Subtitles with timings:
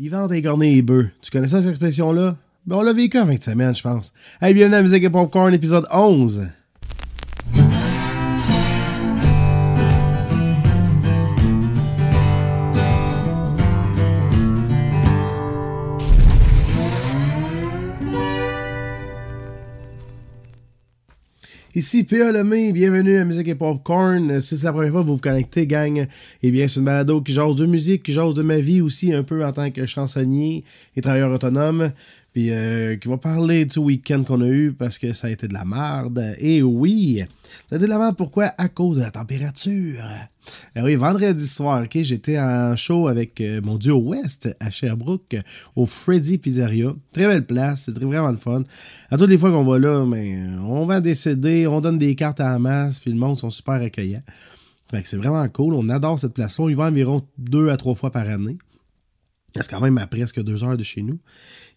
[0.00, 1.10] Ils vendent des cornets et bœufs.
[1.20, 2.36] Tu connais ça, cette expression-là?
[2.66, 4.14] Ben, on l'a vécu en 20 semaines, je pense.
[4.40, 6.46] Hey, bienvenue à Musique et Popcorn, épisode 11.
[21.78, 22.32] Ici P.A.
[22.32, 24.40] Lemay, bienvenue à Musique et Popcorn.
[24.40, 26.08] Si c'est la première fois que vous vous connectez, gang,
[26.42, 29.12] eh bien, c'est une balado qui jase de musique, qui jase de ma vie aussi,
[29.12, 30.64] un peu en tant que chansonnier
[30.96, 31.92] et travailleur autonome.
[32.32, 35.46] Puis euh, qui va parler du week-end qu'on a eu parce que ça a été
[35.46, 36.34] de la merde.
[36.40, 37.22] Et oui,
[37.68, 38.46] ça a été de la merde pourquoi?
[38.58, 40.02] À cause de la température.
[40.76, 45.36] Eh oui, vendredi soir, ok, j'étais en show avec euh, mon duo West à Sherbrooke,
[45.76, 46.94] au Freddy Pizzeria.
[47.12, 48.62] Très belle place, c'était vraiment le fun.
[49.10, 52.40] À toutes les fois qu'on va là, euh, on va décéder, on donne des cartes
[52.40, 54.22] à la masse, puis le monde sont super accueillants.
[54.90, 56.64] Que c'est vraiment cool, on adore cette place-là.
[56.64, 58.56] On y va environ deux à trois fois par année.
[59.54, 61.18] C'est quand même à presque deux heures de chez nous.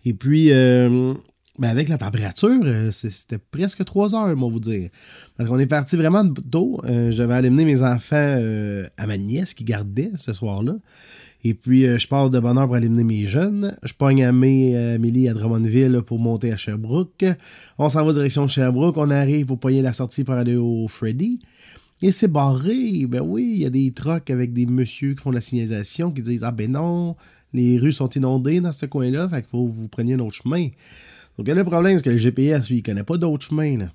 [0.05, 1.13] Et puis, euh,
[1.59, 4.89] ben avec la température, euh, c'était presque trois heures, moi, vous dire.
[5.35, 6.79] Parce qu'on est parti vraiment tôt.
[6.85, 10.75] Euh, je devais aller mener mes enfants euh, à ma nièce qui gardait ce soir-là.
[11.43, 13.75] Et puis, je pars de bonne heure pour aller mener mes jeunes.
[13.83, 17.25] Je pogne à mes, Amélie à Drummondville pour monter à Sherbrooke.
[17.79, 18.97] On s'en va direction Sherbrooke.
[18.97, 21.39] On arrive pour poigner la sortie pour aller au Freddy.
[22.03, 23.07] Et c'est barré.
[23.07, 26.21] Ben oui, il y a des trucks avec des messieurs qui font la signalisation qui
[26.21, 27.15] disent Ah ben non,
[27.53, 30.37] les rues sont inondées dans ce coin-là, fait qu'il faut que vous preniez un autre
[30.43, 30.69] chemin.
[31.37, 33.77] Donc, le problème, c'est que le GPS, lui, il connaît pas d'autre chemin.
[33.77, 33.91] Là.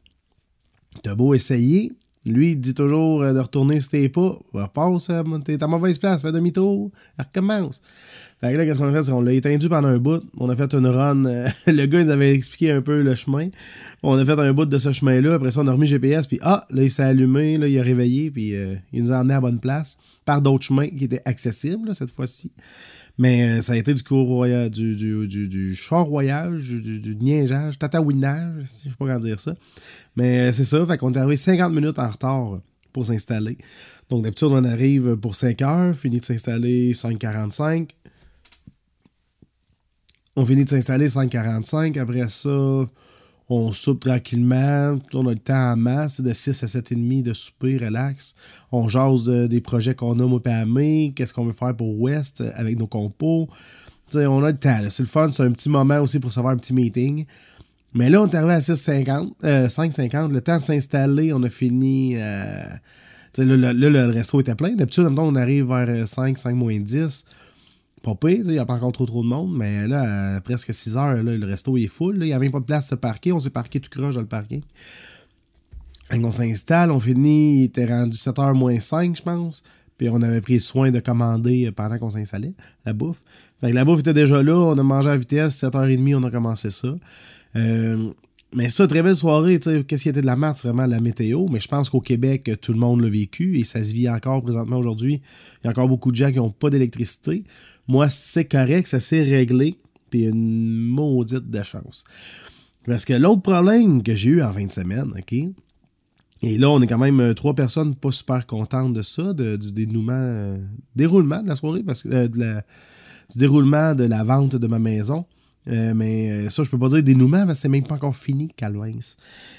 [1.02, 1.92] T'as beau essayer,
[2.26, 4.36] lui, il dit toujours euh, de retourner si t'es pas.
[4.52, 7.80] Repasse, euh, t'es à mauvaise place, fais demi-tour, recommence.
[8.40, 9.04] Fait que là, qu'est-ce qu'on a fait?
[9.04, 10.24] C'est qu'on l'a étendu pendant un bout.
[10.36, 11.24] On a fait une run.
[11.24, 13.48] Euh, le gars, il nous avait expliqué un peu le chemin.
[14.02, 15.34] On a fait un bout de ce chemin-là.
[15.34, 16.26] Après ça, on a remis GPS.
[16.26, 17.58] Puis, ah, là, il s'est allumé.
[17.58, 18.32] Là, il a réveillé.
[18.32, 18.54] Puis,
[18.92, 22.50] il nous a emmené à bonne place par d'autres chemins qui étaient accessibles cette fois-ci.
[23.18, 27.16] Mais euh, ça a été du cours du, du, du, du char voyage, du, du
[27.16, 29.54] niaigeage, tatouinage, je sais pas dire ça.
[30.16, 32.60] Mais euh, c'est ça, fait qu'on est arrivé 50 minutes en retard
[32.92, 33.56] pour s'installer.
[34.10, 37.88] Donc d'habitude, on arrive pour 5 heures, finit de s'installer 5h45.
[40.36, 41.98] On finit de s'installer 5h45.
[41.98, 42.86] Après ça,
[43.48, 47.78] on soupe tranquillement, on a le temps en masse, de 6 à 7h30 de souper,
[47.78, 48.34] relax.
[48.72, 52.78] On jase des projets qu'on a, au PME, qu'est-ce qu'on veut faire pour West avec
[52.78, 53.48] nos compos.
[54.14, 56.56] on a le temps, c'est le fun, c'est un petit moment aussi pour savoir un
[56.56, 57.24] petit meeting.
[57.94, 61.48] Mais là, on est arrivé à 6,50, 5,50, euh, le temps de s'installer, on a
[61.48, 62.16] fini.
[62.16, 62.64] Euh,
[63.38, 64.74] là, le resto était plein.
[64.74, 67.24] D'habitude, on arrive vers 5, 5 moins 10
[68.24, 71.22] il n'y a pas encore trop trop de monde, mais là, à presque 6 heures,
[71.22, 72.18] le resto est full.
[72.20, 73.32] Il n'y a même pas de place à se parquer.
[73.32, 74.62] On s'est parqué tout croche dans le parking.
[76.12, 79.62] on s'installe, on finit, il était rendu 7h moins 5, je pense.
[79.98, 82.52] Puis on avait pris soin de commander pendant qu'on s'installait,
[82.84, 83.22] la bouffe.
[83.60, 86.30] Fait que la bouffe était déjà là, on a mangé à vitesse, 7h30, on a
[86.30, 86.94] commencé ça.
[87.56, 88.12] Euh,
[88.54, 91.46] mais ça, très belle soirée, qu'est-ce qui était de la merde, c'est vraiment la météo.
[91.50, 94.42] Mais je pense qu'au Québec, tout le monde l'a vécu et ça se vit encore
[94.42, 95.20] présentement aujourd'hui.
[95.62, 97.44] Il y a encore beaucoup de gens qui n'ont pas d'électricité.
[97.88, 99.78] Moi, c'est correct, ça s'est réglé,
[100.10, 102.04] puis une maudite de chance.
[102.84, 105.34] Parce que l'autre problème que j'ai eu en 20 semaines, OK?
[106.42, 109.72] Et là, on est quand même euh, trois personnes pas super contentes de ça, du
[109.72, 110.58] dénouement, euh,
[110.94, 115.26] déroulement de la soirée, parce que euh, du déroulement de la vente de ma maison.
[115.66, 119.00] mais ça, je peux pas dire dénouement, parce que c'est même pas encore fini, Calvins.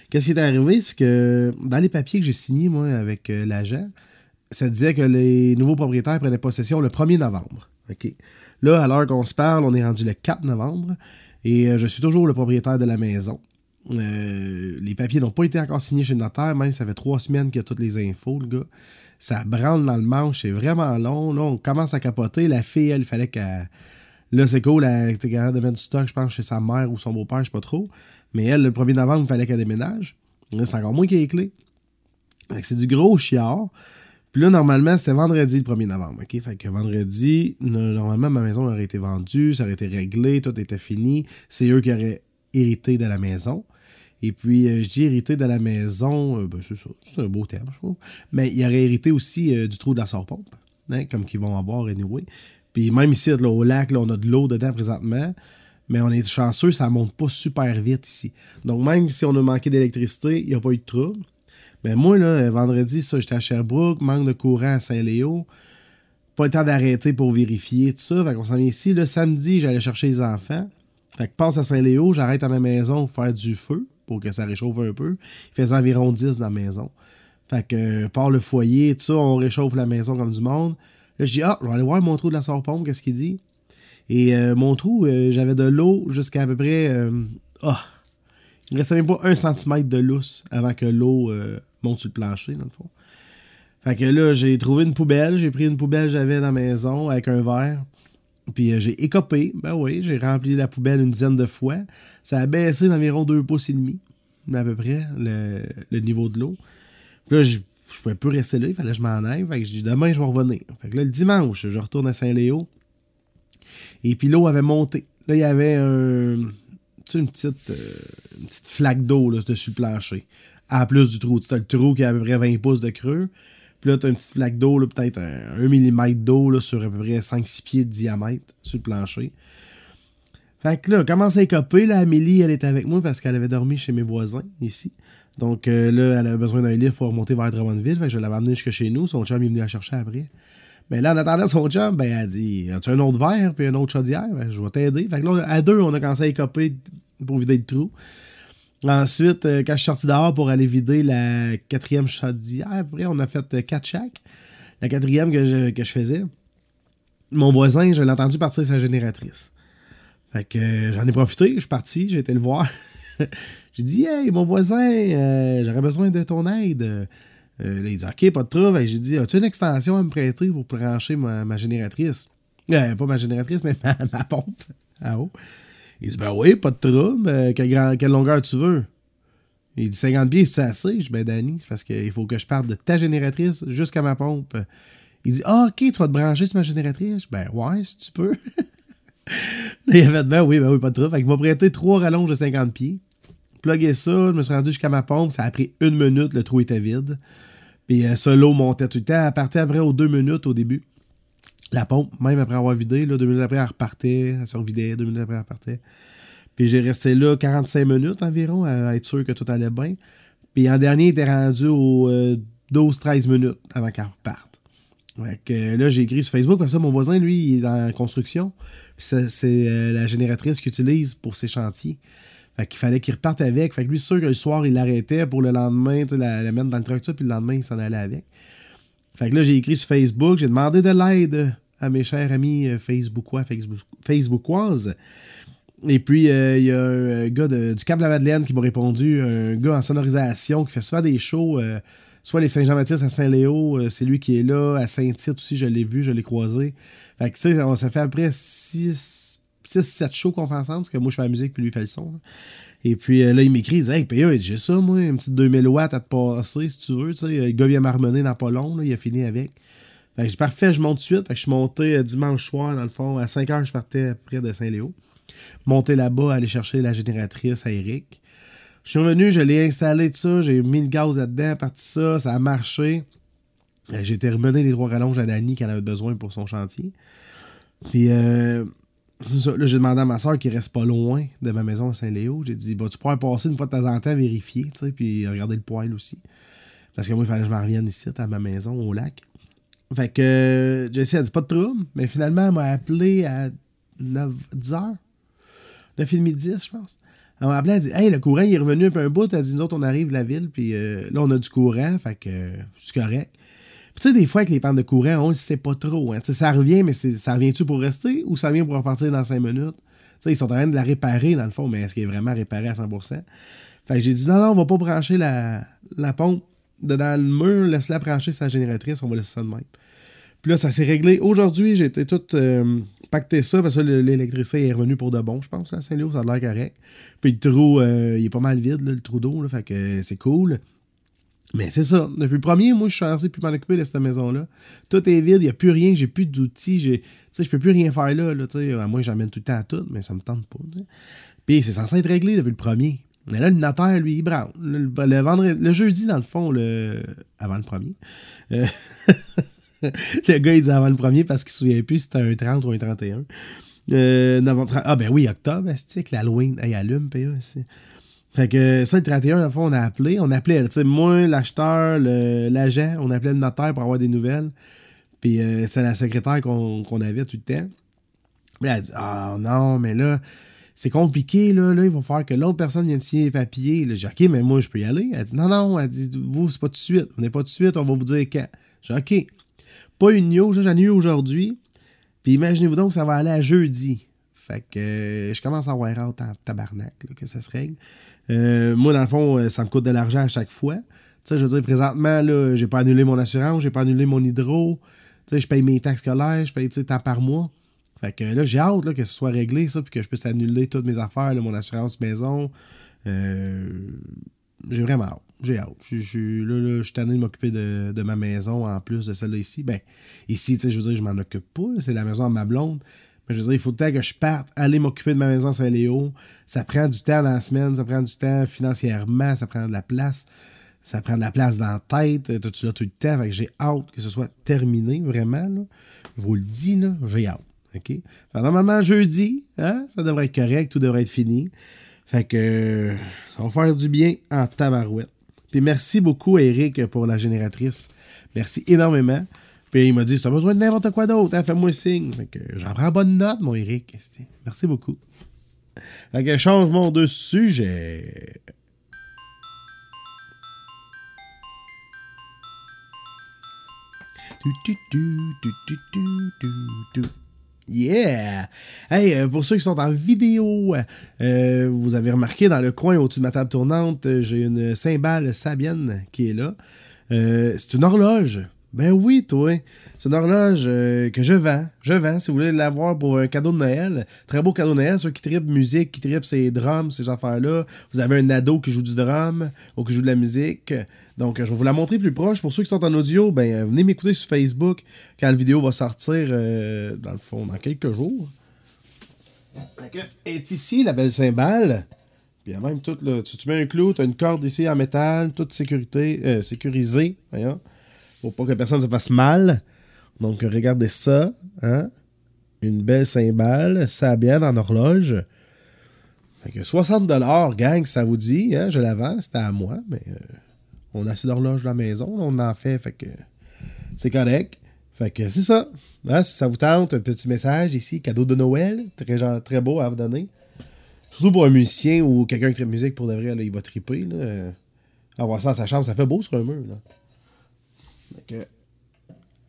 [0.09, 3.89] Qu'est-ce qui est arrivé, c'est que dans les papiers que j'ai signés, moi, avec l'agent,
[4.51, 7.69] ça disait que les nouveaux propriétaires prenaient possession le 1er novembre.
[7.89, 8.13] OK.
[8.61, 10.95] Là, à l'heure qu'on se parle, on est rendu le 4 novembre
[11.43, 13.39] et euh, je suis toujours le propriétaire de la maison.
[13.91, 17.19] Euh, les papiers n'ont pas été encore signés chez le notaire, même ça fait trois
[17.19, 18.65] semaines qu'il y a toutes les infos, le gars.
[19.19, 21.33] Ça branle dans le manche, c'est vraiment long.
[21.33, 22.47] Là, on commence à capoter.
[22.47, 23.69] La fille, elle, fallait qu'elle.
[24.31, 26.91] Là, c'est cool, elle était capable de mettre du stock, je pense, chez sa mère
[26.91, 27.87] ou son beau-père, je sais pas trop.
[28.33, 30.17] Mais elle, le 1er novembre, il fallait qu'elle déménage.
[30.53, 31.51] Là, c'est encore moins qu'il y ait les clés.
[32.61, 33.69] C'est du gros chiard.
[34.37, 36.21] Là, normalement, c'était vendredi le 1er novembre.
[36.21, 36.39] OK?
[36.39, 40.77] Fait que vendredi, normalement, ma maison aurait été vendue, ça aurait été réglé, tout était
[40.77, 41.25] fini.
[41.49, 42.21] C'est eux qui auraient
[42.53, 43.65] hérité de la maison.
[44.21, 47.65] Et puis, euh, je dis hérité de la maison, euh, ben, c'est un beau terme,
[47.73, 47.95] je trouve.
[48.31, 50.55] Mais ils auraient hérité aussi euh, du trou de la sort-pompe,
[50.91, 52.23] hein, comme qu'ils vont avoir anyway.
[52.73, 55.33] Puis même ici, là, au lac, là, on a de l'eau dedans présentement.
[55.89, 58.33] Mais on est chanceux, ça monte pas super vite ici.
[58.63, 61.21] Donc même si on a manqué d'électricité, il n'y a pas eu de trouble.
[61.83, 65.45] Mais moi, là, vendredi, ça, j'étais à Sherbrooke, manque de courant à Saint-Léo.
[66.35, 68.23] Pas le temps d'arrêter pour vérifier tout ça.
[68.23, 68.93] Fait qu'on s'en vient ici.
[68.93, 70.69] Le samedi, j'allais chercher les enfants.
[71.17, 74.31] Fait que passe à Saint-Léo, j'arrête à ma maison pour faire du feu pour que
[74.31, 75.17] ça réchauffe un peu.
[75.51, 76.89] Il faisait environ 10 dans la maison.
[77.49, 80.75] Fait que par le foyer, tout ça, on réchauffe la maison comme du monde.
[81.19, 83.13] Là, je dis, ah, je vais aller voir mon trou de la sorpompe, qu'est-ce qu'il
[83.13, 83.39] dit?
[84.09, 86.87] Et euh, mon trou, euh, j'avais de l'eau jusqu'à à peu près.
[86.87, 87.11] Euh,
[87.61, 87.79] ah!
[88.71, 91.31] Il restait même pas un centimètre de lousse avant que l'eau
[91.83, 92.89] monte sur le plancher, dans le fond.
[93.87, 95.37] Fait que là, j'ai trouvé une poubelle.
[95.37, 97.83] J'ai pris une poubelle que j'avais dans la maison avec un verre.
[98.53, 99.53] Puis j'ai écopé.
[99.55, 101.77] Ben oui, j'ai rempli la poubelle une dizaine de fois.
[102.23, 103.97] Ça a baissé d'environ deux pouces et demi,
[104.53, 106.55] à peu près, le, niveau de l'eau.
[107.27, 107.59] Puis là, je,
[107.91, 108.67] je pouvais plus rester là.
[108.67, 109.45] Il fallait que je m'en aille.
[109.49, 110.59] Fait que je dis demain, je vais revenir.
[110.81, 112.67] Fait que là, le dimanche, je retourne à Saint-Léo.
[114.03, 115.05] Et puis l'eau avait monté.
[115.27, 116.37] Là, il y avait un,
[117.15, 117.75] une, petite, euh,
[118.39, 120.25] une petite flaque d'eau dessus le plancher.
[120.69, 121.39] À plus du trou.
[121.41, 123.29] C'était le trou qui avait à peu près 20 pouces de creux.
[123.81, 126.89] Puis là, tu as une petite flaque d'eau, peut-être un, 1 mm d'eau sur à
[126.89, 129.31] peu près 5-6 pieds de diamètre sur le plancher.
[130.59, 131.85] Fait que là, commence à écoper.
[131.85, 134.91] Là, Amélie, elle était avec moi parce qu'elle avait dormi chez mes voisins ici.
[135.37, 137.97] Donc euh, là, elle avait besoin d'un livre pour remonter vers Drummondville.
[137.97, 139.05] Fait que je l'avais amené jusque chez nous.
[139.05, 140.25] Son chum est venu la chercher après.
[140.89, 143.73] Mais là, en attendant son chum, ben, elle dit As-tu un autre verre puis un
[143.73, 144.27] autre chaudière?
[144.31, 145.07] Ben, Je vais t'aider.
[145.09, 146.75] Fait que là, à deux, on a commencé à écoper
[147.25, 147.91] pour vider le trou.
[148.83, 153.17] Ensuite, euh, quand je suis sorti dehors pour aller vider la quatrième chaudière, après, on
[153.19, 154.21] a fait euh, quatre chaque.
[154.81, 156.23] La quatrième que je, faisais,
[157.31, 159.51] mon voisin, je l'ai entendu partir sa génératrice.
[160.31, 162.69] Fait que euh, j'en ai profité, je suis parti, j'ai été le voir.
[163.73, 167.07] j'ai dit Hey, mon voisin, j'aurais besoin de ton aide.
[167.63, 168.85] Euh, là, il dit OK, pas de trouble.
[168.85, 172.29] J'ai dit As-tu une extension à me prêter pour brancher ma, génératrice?
[172.71, 173.75] Euh, Pas ma génératrice, mais
[174.13, 174.61] ma, pompe
[175.01, 175.31] à eau.
[176.01, 177.53] Il dit Ben oui, pas de trouble.
[177.53, 178.83] Quelle, longueur tu veux?
[179.75, 182.37] Il dit 50 pieds, c'est assez Je dis Ben Danny, c'est parce qu'il faut que
[182.37, 184.57] je parte de ta génératrice jusqu'à ma pompe.
[185.25, 187.23] Il dit ah, OK, tu vas te brancher sur ma génératrice?
[187.29, 188.35] Ben ouais, si tu peux.
[189.87, 191.11] il a fait Ben oui, ben oui, pas de trouble.
[191.11, 192.99] Fait qu'il m'a prêté trois rallonges de 50 pieds.
[193.61, 195.31] Plugué ça, je me suis rendu jusqu'à ma pompe.
[195.31, 197.17] Ça a pris une minute, le trou était vide.
[197.87, 199.25] Puis euh, ça, l'eau montait tout le temps.
[199.25, 200.83] Elle partait après aux deux minutes au début.
[201.71, 204.37] La pompe, même après avoir vidé, deux minutes après, elle repartait.
[204.39, 205.79] Elle se revidait, deux minutes après, elle repartait.
[206.55, 209.95] Puis j'ai resté là 45 minutes environ à être sûr que tout allait bien.
[210.53, 212.09] Puis en dernier, il était rendu aux
[212.73, 214.47] 12-13 euh, minutes avant qu'elle reparte.
[215.17, 218.51] Là, j'ai écrit sur Facebook parce que mon voisin, lui, il est la construction.
[218.97, 221.97] c'est euh, la génératrice qu'il utilise pour ses chantiers.
[222.57, 223.73] Fait qu'il fallait qu'il reparte avec.
[223.73, 226.69] Fait que lui, sûr que le soir, il l'arrêtait pour le lendemain, la, la mettre
[226.69, 228.25] dans le truck, puis le lendemain, il s'en allait avec.
[229.15, 232.67] Fait que là, j'ai écrit sur Facebook, j'ai demandé de l'aide à mes chers amis
[232.67, 234.95] euh, Facebookois, Facebook, Facebookoises.
[235.87, 238.61] Et puis, euh, il y a un euh, gars du Cap la Madeleine qui m'a
[238.61, 241.59] répondu, un gars en sonorisation qui fait souvent des shows,
[242.23, 245.83] soit les Saint-Jean-Baptiste à Saint-Léo, c'est lui qui est là, à Saint-Tite aussi, je l'ai
[245.83, 246.73] vu, je l'ai croisé.
[247.19, 249.36] Fait que, tu sais, ça fait après six
[249.67, 251.73] 6-7 shows qu'on fait ensemble, parce que moi je fais la musique puis lui il
[251.73, 252.19] fait le son.
[252.83, 255.35] Et puis euh, là, il m'écrit, il dit Hey, PA, j'ai ça, moi, une petite
[255.35, 257.13] 2000 watts à te passer si tu veux.
[257.13, 259.51] Tu le gars vient m'harmoner dans pas long, là, il a fini avec.
[260.15, 261.27] Fait que j'ai parfait, je monte de suite.
[261.27, 263.71] Fait que je suis monté euh, dimanche soir, dans le fond, à 5 h, je
[263.71, 264.93] partais près de Saint-Léo.
[265.65, 268.21] Monté là-bas, aller chercher la génératrice à Eric.
[268.83, 272.19] Je suis revenu, je l'ai installé de ça, j'ai mis le gaz là-dedans, parti ça,
[272.19, 273.03] ça a marché.
[273.93, 276.93] Euh, j'ai remener les trois rallonges à Dani qu'elle avait besoin pour son chantier.
[277.89, 278.65] Puis euh,
[279.19, 282.43] Là, j'ai demandé à ma soeur qui reste pas loin de ma maison à Saint-Léo.
[282.45, 284.91] J'ai dit, bah, tu pourrais passer une fois de temps en temps vérifier, tu sais,
[284.91, 286.19] puis regarder le poêle aussi.
[286.95, 289.21] Parce que moi, il fallait que je m'en revienne ici, à ma maison, au lac.
[289.95, 293.49] Fait que euh, Jessie a dit pas de trouble, mais finalement, elle m'a appelé à
[293.99, 294.95] 9, 10 h
[295.97, 296.99] 9h30, 10, je pense.
[297.39, 299.33] Elle m'a appelé, elle dit Hey, le courant il est revenu un peu un bout.
[299.33, 301.49] Elle dit Nous autres, on arrive de la ville, puis euh, là, on a du
[301.49, 303.31] courant, fait que c'est correct
[304.01, 306.13] tu sais, des fois, avec les pannes de courant, on ne sait pas trop.
[306.13, 306.19] Hein.
[306.23, 309.75] Ça revient, mais ça revient-tu pour rester ou ça vient pour repartir dans 5 minutes?
[310.19, 312.07] sais, ils sont en train de la réparer, dans le fond, mais est-ce qu'elle est
[312.07, 313.21] vraiment réparée à 100%?
[313.85, 316.43] Fait que j'ai dit, non, non, on va pas brancher la, la pompe
[316.81, 319.63] dans le mur, laisse-la brancher sa génératrice, on va laisser ça de même.
[320.41, 321.19] Puis là, ça s'est réglé.
[321.19, 325.41] Aujourd'hui, j'ai été tout euh, pacté ça, parce que l'électricité est revenue pour de bon,
[325.41, 326.75] je pense, à Saint-Léo, ça a l'air correct.
[327.21, 330.17] Puis le trou, euh, il est pas mal vide, le trou d'eau, fait que c'est
[330.17, 330.59] cool.
[331.53, 332.09] Mais c'est ça.
[332.17, 334.47] Depuis le premier, moi, je suis censé plus m'en occuper de cette maison-là.
[334.89, 336.79] Tout est vide, il n'y a plus rien, j'ai plus d'outils.
[336.79, 337.01] Tu
[337.31, 338.33] sais, je peux plus rien faire là.
[338.33, 340.59] là moi, j'amène tout le temps à tout, mais ça me tente pas.
[341.45, 342.99] Puis c'est censé être réglé depuis le premier.
[343.27, 344.51] Mais là, le notaire, lui, il branle.
[344.61, 347.03] Le, vendredi, le jeudi, dans le fond, le,
[347.39, 347.91] avant le premier.
[348.51, 348.65] Euh,
[349.81, 352.35] le gars, il dit avant le premier parce qu'il se souvient plus si c'était un
[352.35, 353.25] 30 ou un 31.
[353.91, 354.41] Euh,
[354.83, 356.59] ah, ben oui, octobre, c'est l'Halloween.
[356.63, 357.19] il allume, PA,
[358.37, 360.19] fait que ça, le 31, la fois, on a appelé.
[360.19, 364.51] On appelait, tu sais, moi, l'acheteur, l'agent, on appelait le notaire pour avoir des nouvelles.
[365.21, 367.67] Puis euh, c'est la secrétaire qu'on avait tout le temps.
[368.61, 370.21] Mais elle a dit Ah non, mais là,
[370.75, 373.85] c'est compliqué, là, là, il va falloir que l'autre personne vienne signer les papiers.
[373.85, 375.09] Là, j'ai OK, mais moi, je peux y aller.
[375.15, 377.09] Elle dit Non, non, elle dit Vous, c'est pas tout de suite.
[377.17, 378.47] On n'est pas tout de suite, on va vous dire quand.
[378.83, 379.15] J'ai OK.
[379.97, 381.57] Pas une news, j'en ai eu aujourd'hui.
[382.21, 384.05] Puis imaginez-vous donc, ça va aller à jeudi.
[384.35, 387.73] Fait que euh, je commence à avoir hâte en tabarnak que ça se règle.
[388.29, 390.75] Euh, moi, dans le fond, euh, ça me coûte de l'argent à chaque fois.
[390.75, 390.83] Tu
[391.23, 394.23] sais, je veux dire, présentement, là, j'ai pas annulé mon assurance, j'ai pas annulé mon
[394.23, 394.79] hydro.
[395.25, 397.49] Tu sais, je paye mes taxes scolaires, je paye, tu sais, par mois.
[397.99, 400.25] Fait que là, j'ai hâte là, que ce soit réglé, ça, puis que je puisse
[400.25, 402.51] annuler toutes mes affaires, mon assurance maison.
[403.05, 405.21] j'ai vraiment hâte.
[405.41, 405.77] J'ai hâte.
[405.91, 409.13] Je là, là, je suis tanné de m'occuper de, de, ma maison en plus de
[409.13, 409.63] celle-là ici.
[409.63, 409.79] Ben,
[410.27, 411.79] ici, tu sais, je veux dire, je m'en occupe pas.
[411.79, 412.79] C'est la maison de ma blonde.
[413.27, 415.27] Mais je veux dire, il faut le temps que je parte, aller m'occuper de ma
[415.27, 416.13] maison Saint-Léo.
[416.45, 419.71] Ça prend du temps dans la semaine, ça prend du temps financièrement, ça prend de
[419.71, 420.25] la place.
[420.81, 423.17] Ça prend de la place dans la tête, tout là tout le temps?
[423.17, 425.67] Fait que j'ai hâte que ce soit terminé, vraiment.
[426.17, 427.41] Je vous le dis, là, j'ai hâte.
[427.75, 427.91] OK?
[428.33, 431.51] normalement, jeudi, hein, ça devrait être correct, tout devrait être fini.
[432.05, 432.95] Fait que
[433.35, 435.09] ça va faire du bien en tabarouette.
[435.51, 437.89] Puis merci beaucoup, Eric, pour la génératrice.
[438.33, 439.25] Merci énormément.
[439.71, 442.13] Puis il m'a dit, si t'as besoin de n'importe quoi d'autre, hein, fais-moi signe.
[442.13, 443.97] Fait que j'en prends bonne note, mon Eric.
[444.45, 444.97] Merci beaucoup.
[446.11, 448.41] Fait que changement de sujet.
[457.69, 458.49] Yeah!
[458.89, 460.73] Hey, euh, pour ceux qui sont en vidéo,
[461.21, 464.73] euh, vous avez remarqué dans le coin au-dessus de ma table tournante, euh, j'ai une
[464.73, 466.55] cymbale Sabienne qui est là.
[467.09, 468.47] c'est une horloge.
[468.77, 469.53] Ben oui, toi.
[469.97, 471.65] C'est une horloge euh, que je vends.
[471.81, 472.19] Je vends.
[472.19, 474.99] Si vous voulez l'avoir pour un cadeau de Noël, très beau cadeau de Noël.
[474.99, 477.65] Ceux qui tripent musique, qui tripent ses drums, ces affaires-là.
[477.91, 480.75] Vous avez un ado qui joue du drum ou qui joue de la musique.
[481.17, 482.39] Donc, je vais vous la montrer plus proche.
[482.39, 484.83] Pour ceux qui sont en audio, ben, euh, venez m'écouter sur Facebook
[485.19, 488.29] quand la vidéo va sortir, euh, dans le fond, dans quelques jours.
[490.23, 491.87] est ici la belle cymbale.
[492.43, 493.23] Puis même tout, là.
[493.23, 497.15] Tu, mets un clou, tu as une corde ici en métal, toute sécurité, sécurisée.
[497.31, 497.59] Voyons.
[498.21, 499.61] Pour pas que personne se fasse mal.
[500.19, 501.31] Donc, regardez ça.
[501.61, 501.89] Hein?
[502.61, 505.23] Une belle cymbale, ça bien en horloge.
[506.43, 508.55] Fait que 60$, gang, ça vous dit.
[508.55, 508.69] Hein?
[508.69, 509.77] Je la vends, c'était à moi.
[509.89, 510.15] Mais euh,
[510.93, 512.07] on a assez d'horloges dans la maison.
[512.17, 513.05] On en fait, fait que
[513.97, 514.57] c'est correct.
[514.93, 515.67] Fait que c'est ça.
[516.07, 516.23] Hein?
[516.23, 518.85] Si ça vous tente, un petit message ici, cadeau de Noël.
[518.95, 520.27] Très, genre, très beau à vous donner.
[521.11, 523.61] Surtout pour un musicien ou quelqu'un qui traite musique pour de vrai, là, il va
[523.61, 524.01] triper.
[524.01, 524.51] Là.
[525.19, 526.63] Avoir ça dans sa chambre, ça fait beau sur un mur.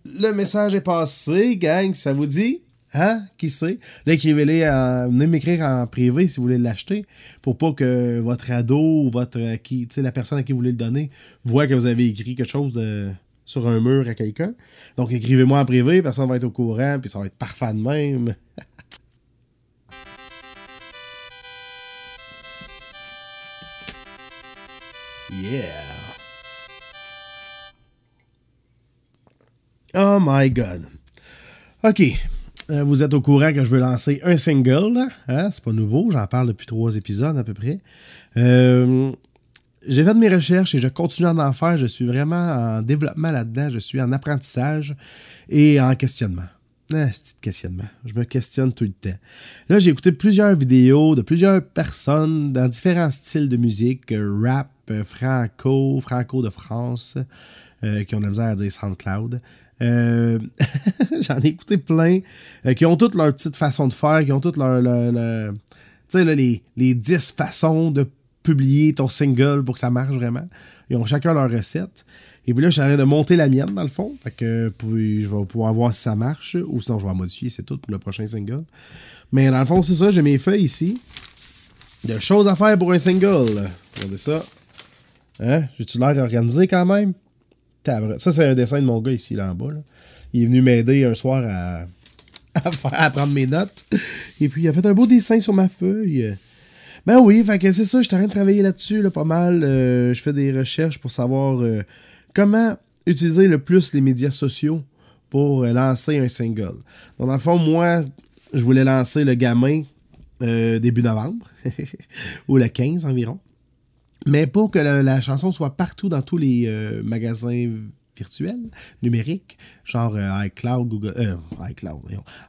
[0.05, 2.63] Le message est passé, gang, ça vous dit?
[2.95, 3.27] Hein?
[3.37, 3.79] Qui sait?
[4.07, 7.05] Là, écrivez-les, venez m'écrire en privé si vous voulez l'acheter,
[7.43, 10.79] pour pas que votre ado ou votre, qui, la personne à qui vous voulez le
[10.79, 11.11] donner
[11.45, 13.11] voit que vous avez écrit quelque chose de,
[13.45, 14.55] sur un mur à quelqu'un.
[14.97, 17.81] Donc, écrivez-moi en privé, personne va être au courant, puis ça va être parfait de
[17.81, 18.35] même.
[25.43, 25.98] yeah!
[29.95, 30.87] Oh my God.
[31.85, 32.03] OK.
[32.71, 34.99] Euh, vous êtes au courant que je veux lancer un single.
[35.29, 35.51] Hein?
[35.51, 36.11] C'est pas nouveau.
[36.11, 37.79] J'en parle depuis trois épisodes à peu près.
[38.37, 39.13] Euh,
[39.87, 41.79] j'ai fait de mes recherches et je continue à en faire.
[41.79, 43.71] Je suis vraiment en développement là-dedans.
[43.71, 44.95] Je suis en apprentissage
[45.49, 46.49] et en questionnement.
[46.93, 47.89] Ah, c'est questionnement.
[48.05, 49.19] Je me questionne tout le temps.
[49.69, 54.71] Là, j'ai écouté plusieurs vidéos de plusieurs personnes dans différents styles de musique, rap,
[55.05, 57.19] franco, franco de France,
[57.85, 59.41] euh, qui ont de la misère à dire SoundCloud.
[59.81, 60.39] Euh,
[61.21, 62.19] j'en ai écouté plein
[62.67, 64.83] euh, qui ont toutes leur petite façon de faire, qui ont toutes leur.
[64.83, 65.59] tu
[66.09, 68.09] sais, les, les 10 façons de
[68.43, 70.49] publier ton single pour que ça marche vraiment.
[70.91, 72.05] Ils ont chacun leur recette.
[72.47, 74.15] Et puis là, j'arrête de monter la mienne, dans le fond.
[74.25, 76.57] Fait que je vais pouvoir voir si ça marche.
[76.67, 78.65] Ou sinon, je vais modifier, c'est tout pour le prochain single.
[79.33, 80.11] Mais dans le fond, c'est ça.
[80.11, 80.99] J'ai mes feuilles ici.
[82.09, 83.69] A choses à faire pour un single.
[83.97, 84.43] Regardez ça.
[85.41, 85.65] Hein?
[85.79, 87.13] J'ai-tu l'air organisé quand même?
[88.19, 89.73] Ça, c'est un dessin de mon gars ici, là en bas.
[90.33, 91.87] Il est venu m'aider un soir à,
[92.93, 93.85] à, prendre mes notes.
[94.41, 96.35] Et puis, il a fait un beau dessin sur ma feuille.
[97.07, 99.25] Ben oui, fait que c'est ça, je suis en train de travailler là-dessus, là, pas
[99.25, 99.65] mal.
[99.65, 101.83] Euh, je fais des recherches pour savoir euh,
[102.35, 102.77] comment
[103.07, 104.83] utiliser le plus les médias sociaux
[105.31, 106.77] pour euh, lancer un single.
[107.19, 108.05] Donc, dans le fond, moi,
[108.53, 109.83] je voulais lancer le gamin
[110.41, 111.49] début novembre,
[112.49, 113.41] ou le 15 environ.
[114.29, 117.71] Mais pour que la, chanson soit partout dans tous les euh, magasins
[118.17, 118.71] virtuels,
[119.03, 121.37] numériques, genre euh, iCloud, Google, euh,
[121.71, 122.03] iCloud,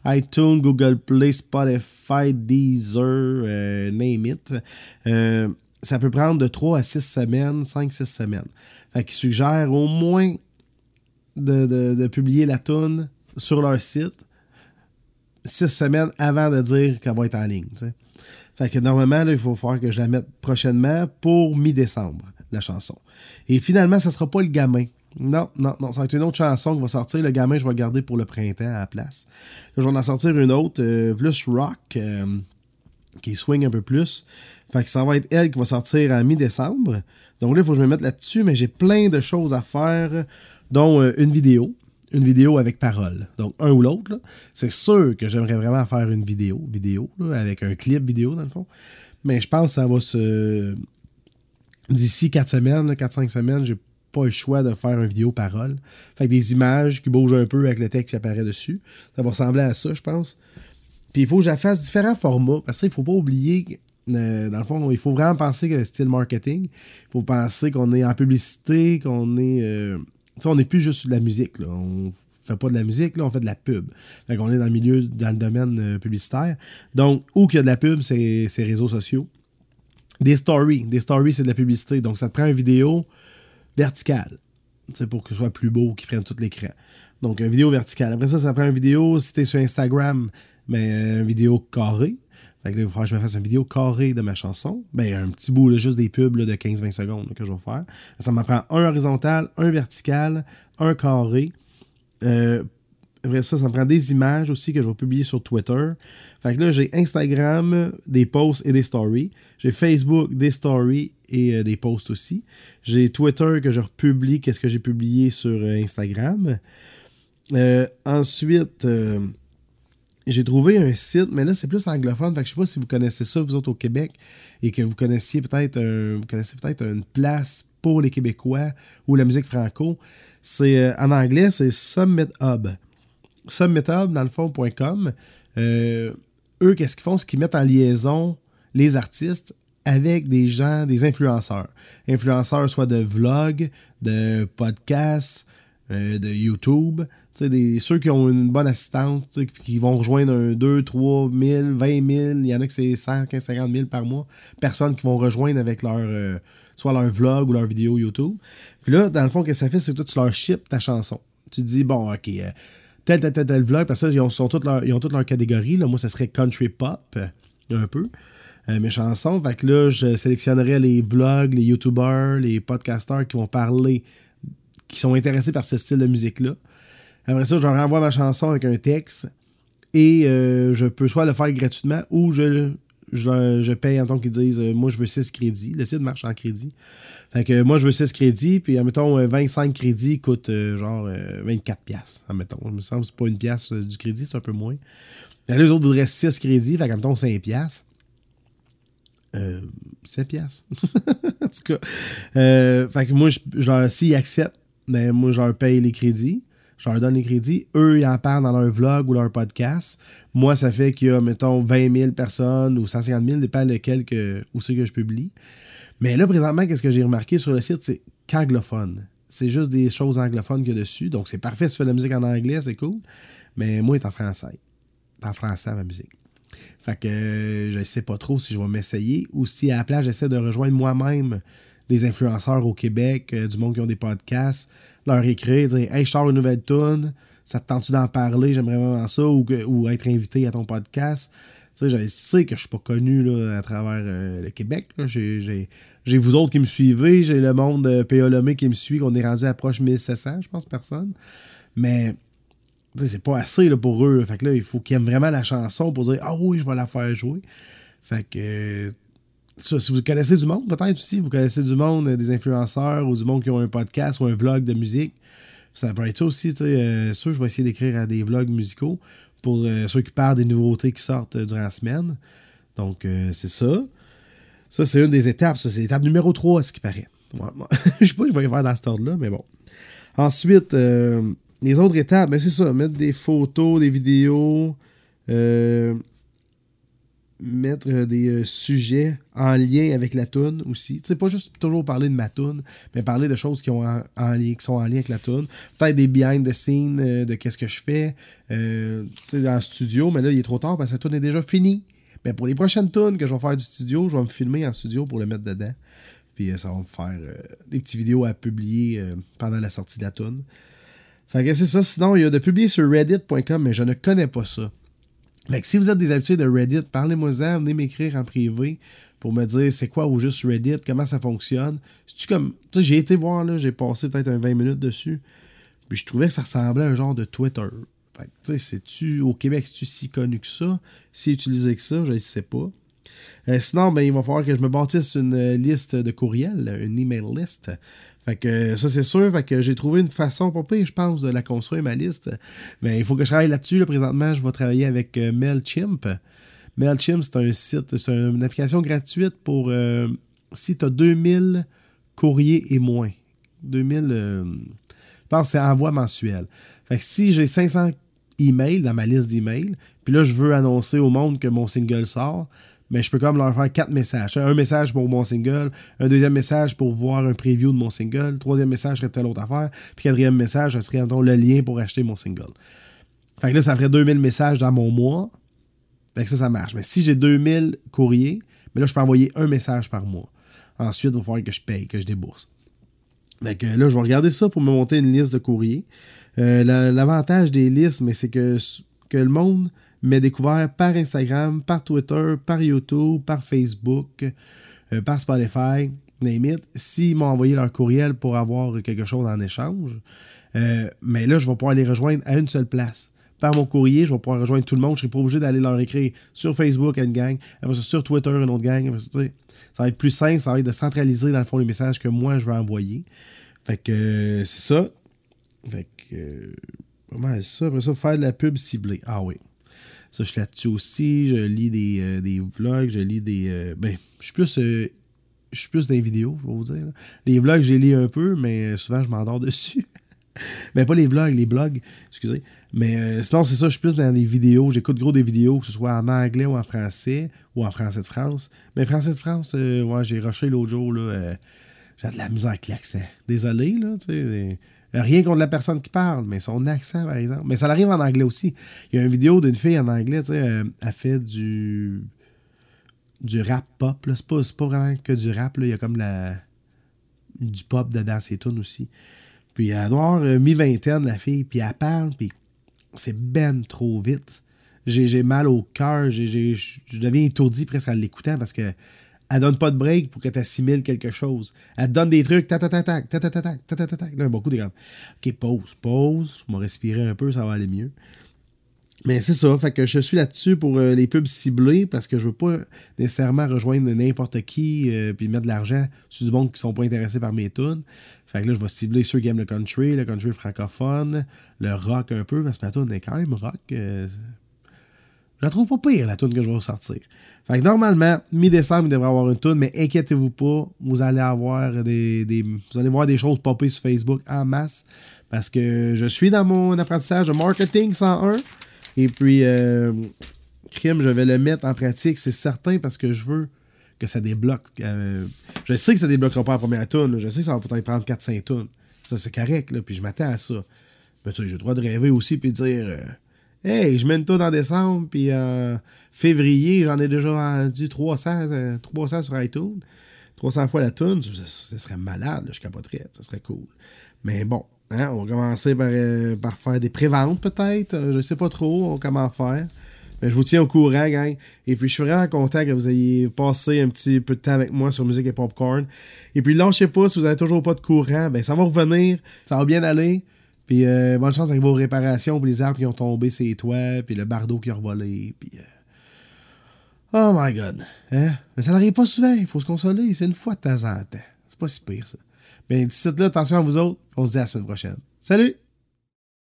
[0.05, 3.43] iTunes, Google Play, Spotify, Deezer,
[3.91, 4.53] name it,
[5.81, 8.48] ça peut prendre de 3 à 6 semaines, 5-6 semaines.
[8.91, 10.33] Fait qu'ils suggèrent au moins
[11.38, 14.25] de, publier la tune sur leur site
[15.45, 17.67] 6 semaines avant de dire qu'elle va être en ligne.
[18.60, 22.98] Fait que normalement, il faut faire que je la mette prochainement pour mi-décembre, la chanson.
[23.48, 24.84] Et finalement, ce ne sera pas le gamin
[25.18, 25.94] Non, non, non.
[25.94, 27.22] Ça va être une autre chanson qui va sortir.
[27.22, 29.28] Le gamin, je vais garder pour le printemps à la place.
[29.78, 32.38] Là, je vais en sortir une autre, euh, plus rock, euh,
[33.22, 34.25] qui swing un peu plus.
[34.74, 37.01] Fait que ça va être elle qui va sortir à mi-décembre.
[37.39, 39.62] Donc là, il faut que je me mette là-dessus, mais j'ai plein de choses à
[39.62, 40.25] faire,
[40.70, 41.74] dont euh, une vidéo.
[42.12, 43.28] Une vidéo avec parole.
[43.38, 44.20] Donc, un ou l'autre.
[44.54, 48.50] C'est sûr que j'aimerais vraiment faire une vidéo, vidéo, avec un clip vidéo, dans le
[48.50, 48.66] fond.
[49.24, 50.75] Mais je pense que ça va se.
[51.89, 53.78] D'ici 4 semaines, 4-5 semaines, j'ai
[54.12, 55.75] pas le choix de faire une vidéo parole.
[56.16, 58.82] Fait que des images qui bougent un peu avec le texte qui apparaît dessus.
[59.16, 60.38] Ça va ressembler à ça, je pense.
[61.13, 62.62] Puis il faut que je fasse différents formats.
[62.66, 63.80] Parce qu'il faut pas oublier
[64.16, 66.66] euh, dans le fond, il faut vraiment penser que le style marketing.
[66.66, 69.62] Il faut penser qu'on est en publicité, qu'on est.
[69.62, 69.98] Euh,
[70.46, 71.60] on n'est plus juste de la musique.
[71.60, 72.12] On
[72.46, 73.89] fait pas de la musique, là, on fait de la pub.
[74.27, 76.58] Fait qu'on est dans le milieu, dans le domaine euh, publicitaire.
[76.96, 79.27] Donc, où qu'il y a de la pub, c'est ces réseaux sociaux.
[80.19, 80.86] Des stories.
[80.86, 82.01] Des stories, c'est de la publicité.
[82.01, 83.05] Donc, ça te prend une vidéo
[83.77, 84.38] verticale.
[84.93, 86.69] C'est pour que ce soit plus beau, qu'il prenne tout l'écran.
[87.22, 88.13] Donc, une vidéo verticale.
[88.13, 90.29] Après ça, ça prend une vidéo, si tu sur Instagram,
[90.67, 92.15] mais une vidéo carrée.
[92.63, 94.36] Fait que là, il va falloir que je me fasse une vidéo carrée de ma
[94.36, 94.84] chanson.
[94.94, 97.86] Ben, un petit bout, juste des pubs de 15-20 secondes que je vais faire.
[98.20, 100.46] Ça m'en prend un horizontal, un vertical,
[100.78, 101.54] un carré.
[102.24, 102.63] Euh,
[103.24, 105.92] après ça, ça me prend des images aussi que je vais publier sur Twitter.
[106.42, 109.32] Fait que là, j'ai Instagram, des posts et des stories.
[109.58, 112.44] J'ai Facebook, des stories et euh, des posts aussi.
[112.84, 116.60] J'ai Twitter que je republie, qu'est-ce que j'ai publié sur euh, Instagram.
[118.06, 118.86] ensuite,
[120.31, 122.33] j'ai trouvé un site, mais là, c'est plus anglophone.
[122.36, 124.12] Fait que je sais pas si vous connaissez ça, vous autres au Québec,
[124.62, 128.71] et que vous connaissiez peut-être vous connaissez peut-être une place pour les Québécois
[129.07, 129.98] ou la musique franco.
[130.41, 132.67] C'est euh, en anglais, c'est Summit Hub.
[133.48, 135.12] Summit Hub, dans le fond.com.
[135.57, 136.13] Euh,
[136.62, 137.17] eux, qu'est-ce qu'ils font?
[137.17, 138.38] C'est qu'ils mettent en liaison
[138.74, 139.55] les artistes
[139.86, 141.69] avec des gens, des influenceurs.
[142.07, 143.69] Influenceurs soit de vlogs,
[144.01, 145.48] de podcasts,
[145.91, 147.01] euh, de YouTube.
[147.39, 151.88] Des, ceux qui ont une bonne assistante, qui vont rejoindre un 2, 3 000, 20
[151.88, 154.27] 000, il y en a que c'est 100, 15, 50 000 par mois,
[154.59, 156.38] personnes qui vont rejoindre avec leur, euh,
[156.75, 158.36] soit leur vlog ou leur vidéo YouTube.
[158.82, 160.67] Puis là, dans le fond, ce que ça fait, c'est que toi, tu leur ship
[160.67, 161.21] ta chanson.
[161.49, 162.49] Tu dis, bon, ok, euh,
[163.06, 165.77] tel, tel, tel, tel vlog, parce qu'ils ont, toutes leur, ils ont toutes leurs catégories.
[165.77, 165.88] Là.
[165.88, 167.17] Moi, ça serait country pop,
[167.71, 168.10] un peu.
[168.67, 169.41] mes chansons.
[169.41, 174.04] Fait que là, je sélectionnerais les vlogs, les YouTubers, les podcasters qui vont parler
[174.89, 176.56] qui sont intéressés par ce style de musique-là.
[177.30, 179.30] Après ça, je leur renvoie ma chanson avec un texte
[179.94, 182.72] et euh, je peux soit le faire gratuitement ou je,
[183.13, 185.74] je, paye en tant qu'ils disent euh, moi je veux 6 crédits.
[185.74, 186.74] Le site marche en crédit.
[187.32, 191.08] Fait que moi je veux 6 crédits, puis admettons 25 euh, crédits coûte genre
[191.44, 192.24] 24 pièces.
[192.28, 194.76] Admettons, il me semble que c'est pas une pièce du crédit, c'est un peu moins.
[195.48, 197.86] les autres voudraient 6 crédits, fait que 5 pièces.
[199.36, 199.62] Euh,
[200.04, 200.65] 7 pièces.
[201.44, 201.78] en tout cas,
[202.34, 206.42] fait que moi, je, je s'ils acceptent, mais moi, je leur paye les crédits.
[206.80, 207.68] Je leur donne les crédits.
[207.76, 210.00] Eux, ils en parlent dans leur vlog ou leur podcast.
[210.34, 213.78] Moi, ça fait qu'il y a, mettons, 20 000 personnes ou 150 000, dépend de
[213.78, 215.32] que, où c'est que je publie.
[216.00, 219.08] Mais là, présentement, qu'est-ce que j'ai remarqué sur le site, c'est qu'anglophone.
[219.28, 221.10] C'est juste des choses anglophones qu'il y a dessus.
[221.10, 223.00] Donc, c'est parfait si tu fais de la musique en anglais, c'est cool.
[223.58, 224.58] Mais moi, il est en français.
[225.22, 226.12] C'est en français, ma musique.
[226.82, 229.84] Fait que euh, je sais pas trop si je vais m'essayer ou si à la
[229.84, 231.42] place, j'essaie de rejoindre moi-même
[231.89, 234.70] des influenceurs au Québec, euh, du monde qui ont des podcasts,
[235.10, 238.78] leur écrire, dire Hey, je sors une nouvelle tune, ça te tente-tu d'en parler, j'aimerais
[238.78, 241.32] vraiment ça, ou, ou être invité à ton podcast.
[241.76, 244.89] Tu sais, je sais que je suis pas connu là, à travers euh, le Québec.
[245.06, 248.54] J'ai vous autres qui me suivez, j'ai le monde de P.A.
[248.56, 251.13] qui me suit, qu'on est rendu à proche 1700, je pense, personne.
[251.76, 252.15] Mais
[252.98, 254.24] c'est pas assez là, pour eux.
[254.26, 256.65] Fait que là, il faut qu'ils aiment vraiment la chanson pour dire Ah oui, je
[256.65, 257.41] vais la faire jouer.
[258.04, 258.91] Fait que
[259.60, 263.15] si vous connaissez du monde, peut-être aussi, vous connaissez du monde, euh, des influenceurs ou
[263.15, 265.13] du monde qui ont un podcast ou un vlog de musique,
[265.74, 266.54] ça peut être ça aussi.
[266.62, 269.00] Euh, sûr, je vais essayer d'écrire à des vlogs musicaux
[269.41, 272.17] pour euh, ceux qui parlent des nouveautés qui sortent durant la semaine.
[272.76, 273.82] Donc, c'est ça.
[274.69, 275.58] Ça, c'est une des étapes.
[275.58, 277.08] Ça, c'est l'étape numéro 3, ce qui paraît.
[278.00, 279.43] je sais pas je vais y faire dans cet ordre-là, mais bon.
[280.15, 280.74] Ensuite,
[281.62, 284.78] les autres étapes, ben c'est ça, mettre des photos, des vidéos,
[287.39, 291.02] mettre euh, des euh, sujets en lien avec la toune aussi.
[291.02, 293.82] Tu sais, pas juste toujours parler de ma toune, mais parler de choses qui, ont
[293.82, 295.47] en, lien, qui sont en lien avec la toune.
[295.78, 298.15] Peut-être des behind the scenes euh, de qu'est-ce que je fais
[298.49, 301.41] tu sais, studio, mais là, il est trop tard parce que la toune est déjà
[301.41, 301.84] finie.
[302.25, 304.65] Mais pour les prochaines tunes que je vais faire du studio, je vais me filmer
[304.65, 305.71] en studio pour le mettre dedans.
[306.34, 307.19] Puis ça va me faire
[307.69, 309.04] des petites vidéos à publier
[309.38, 310.41] pendant la sortie de la toune.
[311.28, 311.84] Fait que c'est ça.
[311.84, 314.71] Sinon, il y a de publier sur reddit.com, mais je ne connais pas ça.
[315.49, 318.79] Fait si vous êtes des habitués de Reddit, parlez-moi-en, venez m'écrire en privé
[319.19, 321.79] pour me dire c'est quoi ou juste Reddit, comment ça fonctionne.
[322.05, 322.53] tu comme.
[322.71, 325.19] Tu sais, j'ai été voir, là, j'ai passé peut-être un 20 minutes dessus.
[325.89, 327.65] Puis je trouvais que ça ressemblait à un genre de Twitter.
[328.15, 329.21] Fait tu sais, c'est-tu.
[329.21, 330.79] Au Québec, c'est-tu si connu que ça?
[331.12, 332.69] Si utilisé que ça, je ne sais pas.
[333.47, 336.99] Euh, sinon, ben, il va falloir que je me bâtisse une liste de courriels, une
[336.99, 337.71] email list.
[338.30, 339.34] Fait que ça, c'est sûr.
[339.60, 342.30] J'ai trouvé une façon pour je pense, de la construire, ma liste.
[342.84, 343.84] Mais il faut que je travaille là-dessus.
[343.86, 346.08] Présentement, je vais travailler avec euh, MailChimp.
[346.78, 349.72] MailChimp, c'est un site, c'est une application gratuite pour
[350.54, 351.65] si tu as 2000
[352.15, 353.10] courriers et moins.
[353.63, 354.46] 2000, je
[355.28, 356.46] pense que c'est envoi mensuel.
[356.86, 357.92] Fait si j'ai 500
[358.38, 362.06] emails dans ma liste d'emails, puis là, je veux annoncer au monde que mon single
[362.06, 362.48] sort,
[362.89, 364.38] mais je peux comme leur faire quatre messages.
[364.38, 368.38] Un message pour mon single, un deuxième message pour voir un preview de mon single,
[368.39, 372.04] troisième message serait telle autre affaire, puis quatrième message, ce serait le lien pour acheter
[372.04, 372.52] mon single.
[373.39, 375.30] Fait que là, ça ferait 2000 messages dans mon mois.
[376.15, 376.73] Fait que ça, ça marche.
[376.73, 378.39] Mais si j'ai 2000 courriers,
[378.73, 380.30] mais là, je peux envoyer un message par mois.
[380.78, 382.49] Ensuite, il va falloir que je paye, que je débourse.
[383.41, 385.86] Fait que là, je vais regarder ça pour me monter une liste de courriers.
[386.38, 388.58] Euh, l'avantage des listes, mais c'est que
[389.12, 389.69] le monde
[390.01, 394.25] m'est découvert par Instagram, par Twitter, par YouTube, par Facebook,
[394.93, 399.97] euh, par Spotify, name s'ils m'ont envoyé leur courriel pour avoir quelque chose en échange.
[400.55, 403.09] Euh, mais là, je vais pouvoir les rejoindre à une seule place.
[403.39, 404.97] Par mon courrier, je vais pouvoir rejoindre tout le monde.
[404.97, 407.38] Je ne serai pas obligé d'aller leur écrire sur Facebook une gang,
[407.73, 408.97] sur Twitter une autre gang.
[408.97, 409.19] ça,
[409.77, 412.09] va être plus simple, ça va être de centraliser dans le fond les messages que
[412.09, 413.05] moi je vais envoyer.
[413.63, 414.89] Fait que c'est ça.
[415.69, 416.53] Fait que.
[417.09, 417.67] Comment ça?
[417.67, 418.99] Après ça, faire de la pub ciblée.
[419.05, 419.35] Ah oui.
[420.12, 421.28] Ça, je suis là-dessus aussi.
[421.28, 423.48] Je lis des, euh, vlogs, je lis des.
[423.50, 424.58] Euh, ben, je suis plus.
[424.58, 424.88] Euh,
[425.52, 426.88] je suis plus dans les vidéos, je vais vous dire.
[427.26, 429.86] Les vlogs, j'ai lu un peu, mais souvent, je m'endors dessus.
[430.76, 432.43] mais pas les vlogs, les blogs, excusez.
[432.72, 434.69] Mais sinon, c'est ça, je suis plus dans les vidéos.
[434.69, 438.02] J'écoute gros des vidéos, que ce soit en anglais ou en français, ou en français
[438.02, 438.52] de France.
[438.76, 441.36] Mais français de France, ouais, j'ai rushé l'autre jour, là.
[441.98, 443.02] j'ai de la misère avec l'accent.
[443.28, 444.60] Désolé, là, tu sais.
[444.93, 447.43] Rien contre la personne qui parle, mais son accent, par exemple.
[447.45, 448.56] Mais ça arrive en anglais aussi.
[448.91, 452.04] Il y a une vidéo d'une fille en anglais, tu sais, euh, elle fait du
[453.21, 453.97] du rap pop.
[454.08, 455.58] C'est pas, pas vraiment que du rap.
[455.58, 455.65] Là.
[455.65, 456.36] Il y a comme la
[457.39, 458.89] du pop dedans ses tunes aussi.
[459.54, 462.30] Puis elle doit avoir euh, mi-vingtaine, la fille, puis elle parle, puis
[462.95, 464.41] c'est ben trop vite.
[464.86, 468.73] J'ai mal au cœur, je deviens étourdi presque en l'écoutant parce que
[469.30, 471.54] elle donne pas de break pour que tu assimiles quelque chose.
[471.78, 474.18] Elle te donne des trucs, tac, tac, tac, tac, tac, tac, tac, tac, tac.
[474.18, 474.72] Là, beaucoup de comme,
[475.26, 476.44] OK, pause, pause.
[476.48, 477.92] Je vais respirer un peu, ça va aller mieux.
[479.06, 482.20] Mais c'est ça, fait que je suis là-dessus pour euh, les pubs ciblés parce que
[482.20, 482.58] je veux pas
[482.98, 486.84] nécessairement rejoindre n'importe qui euh, puis mettre de l'argent sur du monde qui sont pas
[486.84, 487.84] intéressés par mes tunes.
[488.26, 491.26] Fait que là, je vais cibler ceux qui aiment le country, le country francophone,
[491.60, 493.60] le rock un peu, parce que ma tune est quand même rock.
[493.72, 494.08] Euh,
[495.39, 496.97] je la trouve pas pire, la tune que je vais sortir.
[497.49, 501.84] Fait que normalement, mi-décembre, il devrait avoir une tune, mais inquiétez-vous pas, vous allez avoir
[501.84, 504.86] des, vous allez voir des choses popper sur Facebook en masse
[505.30, 508.36] parce que je suis dans mon apprentissage de marketing 101
[508.97, 509.93] et puis euh,
[510.69, 513.47] crime, je vais le mettre en pratique, c'est certain parce que je veux
[513.97, 514.67] que ça débloque.
[514.82, 515.25] Euh,
[515.65, 517.86] je sais que ça débloquera pas la première tune, je sais que ça va peut-être
[517.86, 518.67] prendre 4-5 tunes.
[519.08, 520.62] Ça c'est correct là, puis je m'attends à ça.
[521.25, 522.97] Mais tu sais, j'ai le droit de rêver aussi puis de dire euh,
[523.63, 525.80] Hey, je mets tune en décembre, puis en
[526.12, 529.80] février, j'en ai déjà vendu 300, 300 euh, sur iTunes.
[530.38, 533.65] 300 fois la tune, ce serait malade, je capoterais, ça serait cool.
[534.24, 538.22] Mais bon, hein, on va commencer par, euh, par faire des préventes peut-être, euh, je
[538.22, 539.67] sais pas trop comment faire.
[540.22, 541.36] Mais je vous tiens au courant, gang.
[541.67, 544.52] Et puis, je suis vraiment content que vous ayez passé un petit peu de temps
[544.52, 545.86] avec moi sur Musique et Popcorn.
[546.36, 549.19] Et puis, lâchez pas, si vous n'avez toujours pas de courant, ben ça va revenir,
[549.45, 550.24] ça va bien aller.
[550.69, 554.03] Puis euh, bonne chance avec vos réparations pour les arbres qui ont tombé ces toits,
[554.05, 555.49] puis le bardeau qui a revolé, puis...
[555.55, 555.63] Euh,
[557.12, 557.84] oh my God.
[558.12, 558.34] Hein?
[558.55, 561.03] Mais ça n'arrive pas souvent, il faut se consoler, c'est une fois de temps en
[561.05, 561.17] temps.
[561.47, 562.19] C'est pas si pire, ça.
[562.69, 564.97] Mais d'ici là, attention à vous autres, on se dit à la semaine prochaine.
[565.19, 565.55] Salut!